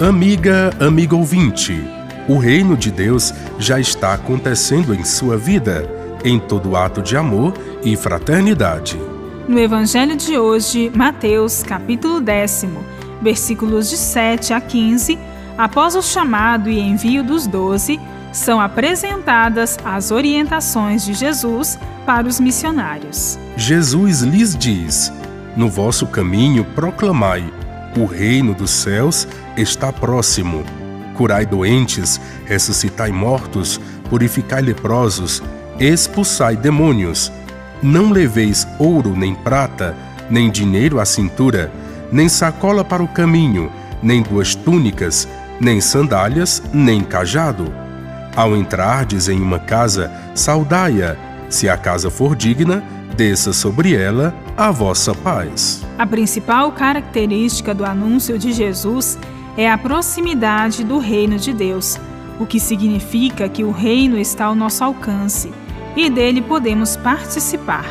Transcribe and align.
Amiga, 0.00 0.70
amigo 0.78 1.16
ouvinte, 1.16 1.84
o 2.28 2.38
reino 2.38 2.76
de 2.76 2.88
Deus 2.88 3.34
já 3.58 3.80
está 3.80 4.14
acontecendo 4.14 4.94
em 4.94 5.02
sua 5.02 5.36
vida, 5.36 5.90
em 6.24 6.38
todo 6.38 6.76
ato 6.76 7.02
de 7.02 7.16
amor 7.16 7.52
e 7.82 7.96
fraternidade. 7.96 8.96
No 9.48 9.58
Evangelho 9.58 10.14
de 10.14 10.38
hoje, 10.38 10.88
Mateus, 10.94 11.64
capítulo 11.64 12.20
décimo, 12.20 12.84
versículos 13.20 13.90
de 13.90 13.96
7 13.96 14.52
a 14.52 14.60
15, 14.60 15.18
após 15.58 15.96
o 15.96 16.02
chamado 16.02 16.70
e 16.70 16.78
envio 16.78 17.24
dos 17.24 17.48
doze, 17.48 17.98
são 18.32 18.60
apresentadas 18.60 19.76
as 19.84 20.12
orientações 20.12 21.04
de 21.04 21.12
Jesus 21.12 21.76
para 22.06 22.28
os 22.28 22.38
missionários. 22.38 23.36
Jesus 23.56 24.20
lhes 24.20 24.56
diz: 24.56 25.12
No 25.56 25.68
vosso 25.68 26.06
caminho 26.06 26.64
proclamai: 26.64 27.52
o 28.02 28.06
reino 28.06 28.54
dos 28.54 28.70
céus 28.70 29.26
está 29.56 29.92
próximo. 29.92 30.64
Curai 31.14 31.44
doentes, 31.44 32.20
ressuscitai 32.46 33.10
mortos, 33.10 33.80
purificai 34.08 34.62
leprosos, 34.62 35.42
expulsai 35.78 36.56
demônios. 36.56 37.32
Não 37.82 38.10
leveis 38.10 38.66
ouro 38.78 39.16
nem 39.16 39.34
prata, 39.34 39.96
nem 40.30 40.50
dinheiro 40.50 41.00
à 41.00 41.04
cintura, 41.04 41.72
nem 42.12 42.28
sacola 42.28 42.84
para 42.84 43.02
o 43.02 43.08
caminho, 43.08 43.70
nem 44.02 44.22
duas 44.22 44.54
túnicas, 44.54 45.26
nem 45.60 45.80
sandálias, 45.80 46.62
nem 46.72 47.02
cajado. 47.02 47.72
Ao 48.36 48.56
entrardes 48.56 49.28
em 49.28 49.40
uma 49.40 49.58
casa, 49.58 50.10
saudai-a. 50.34 51.16
Se 51.48 51.68
a 51.68 51.76
casa 51.76 52.10
for 52.10 52.36
digna, 52.36 52.84
desça 53.16 53.52
sobre 53.52 53.94
ela 53.94 54.34
a 54.58 54.72
vossa 54.72 55.14
paz. 55.14 55.86
A 55.96 56.04
principal 56.04 56.72
característica 56.72 57.72
do 57.72 57.84
anúncio 57.84 58.36
de 58.36 58.52
Jesus 58.52 59.16
é 59.56 59.70
a 59.70 59.78
proximidade 59.78 60.82
do 60.82 60.98
reino 60.98 61.38
de 61.38 61.52
Deus, 61.52 61.96
o 62.40 62.44
que 62.44 62.58
significa 62.58 63.48
que 63.48 63.62
o 63.62 63.70
reino 63.70 64.18
está 64.18 64.46
ao 64.46 64.56
nosso 64.56 64.82
alcance 64.82 65.52
e 65.94 66.10
dele 66.10 66.42
podemos 66.42 66.96
participar, 66.96 67.84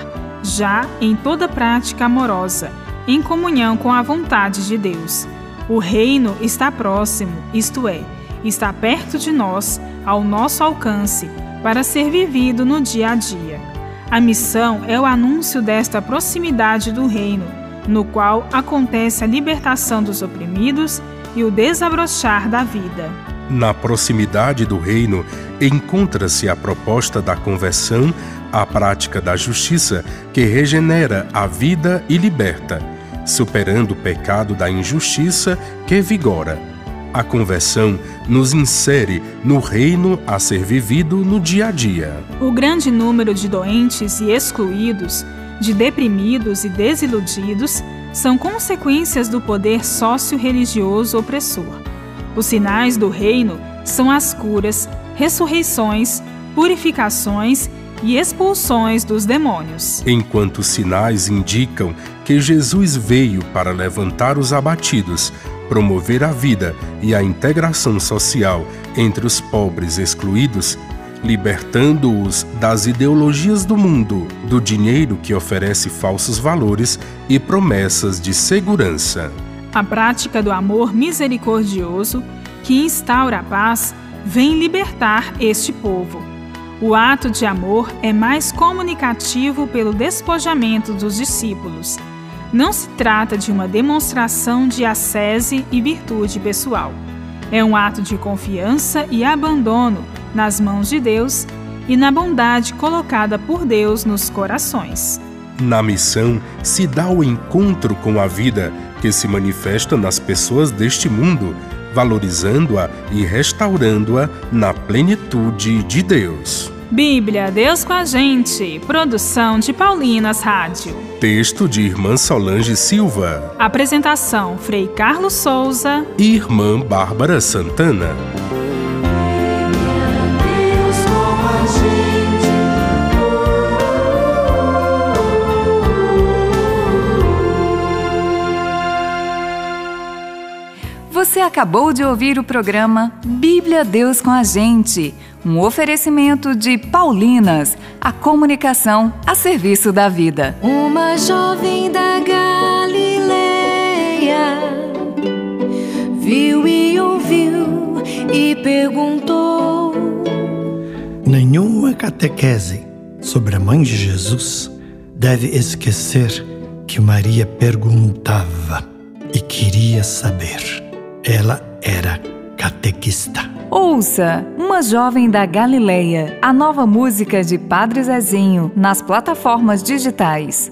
já 0.44 0.86
em 1.00 1.16
toda 1.16 1.48
prática 1.48 2.04
amorosa, 2.04 2.70
em 3.08 3.22
comunhão 3.22 3.78
com 3.78 3.90
a 3.90 4.02
vontade 4.02 4.68
de 4.68 4.78
Deus. 4.78 5.26
O 5.70 5.80
reino 5.80 6.36
está 6.42 6.70
próximo, 6.70 7.32
isto 7.54 7.88
é, 7.88 8.02
está 8.44 8.74
perto 8.74 9.18
de 9.18 9.32
nós, 9.32 9.80
ao 10.06 10.22
nosso 10.22 10.62
alcance, 10.66 11.30
para 11.64 11.82
ser 11.82 12.12
vivido 12.12 12.66
no 12.66 12.82
dia 12.82 13.12
a 13.12 13.16
dia. 13.16 13.77
A 14.10 14.22
missão 14.22 14.86
é 14.88 14.98
o 14.98 15.06
anúncio 15.06 15.62
desta 15.62 16.02
proximidade 16.02 16.94
do 16.94 17.08
reino, 17.08 17.46
no 17.88 18.06
qual 18.06 18.48
acontece 18.54 19.22
a 19.24 19.28
libertação 19.28 20.02
dos 20.02 20.22
oprimidos 20.22 21.02
e 21.36 21.44
o 21.44 21.52
desabrochar 21.52 22.50
da 22.50 22.64
vida. 22.64 23.12
Na 23.50 23.74
proximidade 23.74 24.66
do 24.66 24.80
reino 24.80 25.26
encontra-se 25.60 26.48
a 26.48 26.56
proposta 26.56 27.22
da 27.22 27.36
conversão 27.36 28.14
à 28.52 28.66
prática 28.66 29.20
da 29.20 29.36
justiça 29.36 30.06
que 30.32 30.46
regenera 30.46 31.28
a 31.34 31.46
vida 31.46 32.02
e 32.08 32.18
liberta, 32.18 32.82
superando 33.26 33.92
o 33.92 33.96
pecado 33.96 34.56
da 34.56 34.70
injustiça 34.70 35.60
que 35.86 36.00
vigora 36.00 36.77
a 37.14 37.24
conversão 37.24 38.00
nos 38.28 38.54
insere 38.54 39.22
no 39.44 39.60
reino 39.60 40.20
a 40.26 40.40
ser 40.40 40.64
vivido 40.64 41.18
no 41.18 41.40
dia 41.40 41.68
a 41.68 41.72
dia. 41.72 42.24
O 42.40 42.52
grande 42.52 42.92
número 42.92 43.34
de 43.34 43.48
doentes 43.48 44.20
e 44.20 44.32
excluídos, 44.32 45.26
de 45.60 45.74
deprimidos 45.74 46.64
e 46.64 46.70
desiludidos, 46.70 47.84
são 48.14 48.38
consequências 48.38 49.30
do 49.30 49.40
poder 49.40 49.86
sócio-religioso 49.86 51.18
opressor. 51.18 51.82
Os 52.36 52.46
sinais 52.46 52.98
do 52.98 53.10
reino 53.10 53.60
são 53.84 54.12
as 54.12 54.34
curas, 54.34 54.88
ressurreições, 55.16 56.22
purificações 56.54 57.70
e 58.04 58.18
expulsões 58.18 59.04
dos 59.04 59.26
demônios. 59.26 60.04
Enquanto 60.06 60.60
os 60.60 60.68
sinais 60.68 61.28
indicam 61.28 61.96
que 62.24 62.40
Jesus 62.40 62.96
veio 62.96 63.44
para 63.54 63.72
levantar 63.72 64.38
os 64.38 64.54
abatidos, 64.54 65.34
promover 65.68 66.24
a 66.24 66.32
vida 66.32 66.76
e 67.02 67.14
a 67.14 67.22
integração 67.22 68.00
social 68.00 68.66
entre 68.96 69.26
os 69.26 69.40
pobres 69.40 69.98
excluídos, 69.98 70.78
libertando-os 71.24 72.44
das 72.60 72.86
ideologias 72.86 73.66
do 73.66 73.76
mundo, 73.76 74.28
do 74.48 74.62
dinheiro 74.62 75.18
que 75.22 75.34
oferece 75.34 75.90
falsos 75.90 76.38
valores 76.38 77.00
e 77.28 77.40
promessas 77.40 78.20
de 78.20 78.34
segurança. 78.34 79.32
A 79.74 79.84
prática 79.84 80.42
do 80.42 80.52
amor 80.52 80.94
misericordioso, 80.94 82.24
que 82.64 82.84
instaura 82.84 83.40
a 83.40 83.44
paz, 83.44 83.94
vem 84.26 84.60
libertar 84.60 85.34
este 85.40 85.72
povo. 85.72 86.22
O 86.82 86.94
ato 86.94 87.30
de 87.30 87.46
amor 87.46 87.92
é 88.04 88.14
mais 88.14 88.52
comunicativo 88.52 89.68
pelo 89.68 89.94
despojamento 89.94 90.94
dos 90.94 91.18
discípulos 91.18 91.98
não 92.52 92.72
se 92.72 92.88
trata 92.90 93.38
de 93.38 93.52
uma 93.52 93.68
demonstração 93.68 94.68
de 94.68 94.86
ascese 94.86 95.66
e 95.72 95.82
virtude 95.82 96.40
pessoal. 96.40 96.94
É 97.52 97.64
um 97.64 97.76
ato 97.76 98.02
de 98.02 98.18
confiança 98.18 99.06
e 99.10 99.24
abandono 99.24 100.04
nas 100.34 100.60
mãos 100.60 100.90
de 100.90 101.00
Deus 101.00 101.48
e 101.88 101.96
na 101.96 102.12
bondade 102.12 102.74
colocada 102.74 103.40
por 103.40 103.66
Deus 103.66 104.04
nos 104.06 104.30
corações. 104.30 105.20
Na 105.62 105.82
missão 105.82 106.42
se 106.62 106.86
dá 106.86 107.10
o 107.10 107.24
encontro 107.24 107.96
com 107.96 108.20
a 108.20 108.28
vida 108.28 108.72
que 109.02 109.12
se 109.12 109.28
manifesta 109.28 109.98
nas 109.98 110.20
pessoas 110.20 110.72
deste 110.72 111.10
mundo, 111.10 111.56
valorizando-a 111.94 112.90
e 113.12 113.26
restaurando-a 113.26 114.30
na 114.52 114.74
plenitude 114.74 115.84
de 115.84 116.04
Deus. 116.04 116.77
Bíblia, 116.90 117.52
Deus 117.52 117.84
com 117.84 117.94
a 117.94 118.06
gente. 118.06 118.80
Produção 118.86 119.60
de 119.60 119.74
Paulinas 119.74 120.42
Rádio. 120.42 120.96
Texto 121.20 121.68
de 121.68 121.82
Irmã 121.82 122.16
Solange 122.16 122.76
Silva. 122.76 123.56
Apresentação: 123.60 124.58
Frei 124.58 124.88
Carlos 124.88 125.34
Souza 125.34 126.06
e 126.18 126.36
Irmã 126.36 126.80
Bárbara 126.80 127.42
Santana. 127.42 128.16
Você 141.18 141.40
acabou 141.40 141.92
de 141.94 142.04
ouvir 142.04 142.38
o 142.38 142.44
programa 142.44 143.12
Bíblia 143.26 143.84
Deus 143.84 144.22
com 144.22 144.30
a 144.30 144.44
gente 144.44 145.16
um 145.44 145.60
oferecimento 145.60 146.56
de 146.56 146.78
Paulinas, 146.78 147.76
a 148.00 148.12
comunicação 148.12 149.12
a 149.26 149.34
serviço 149.34 149.92
da 149.92 150.10
vida. 150.10 150.56
Uma 150.62 151.18
jovem 151.18 151.92
da 151.92 152.20
Galileia 152.20 153.40
viu 156.20 156.68
e 156.68 157.00
ouviu 157.00 158.04
e 158.32 158.56
perguntou. 158.58 159.96
Nenhuma 161.26 161.96
catequese 161.96 162.86
sobre 163.22 163.56
a 163.56 163.60
mãe 163.60 163.82
de 163.82 163.98
Jesus 163.98 164.70
deve 165.16 165.48
esquecer 165.48 166.46
que 166.86 167.02
Maria 167.02 167.48
perguntava 167.48 168.88
e 169.34 169.40
queria 169.40 170.04
saber. 170.04 170.87
Ela 171.30 171.62
era 171.82 172.22
catequista. 172.58 173.42
Ouça 173.70 174.46
Uma 174.58 174.82
Jovem 174.82 175.30
da 175.30 175.46
Galileia, 175.46 176.40
a 176.42 176.54
nova 176.54 176.88
música 176.88 177.44
de 177.44 177.58
Padre 177.58 178.02
Zezinho 178.02 178.72
nas 178.74 179.02
plataformas 179.02 179.84
digitais. 179.84 180.72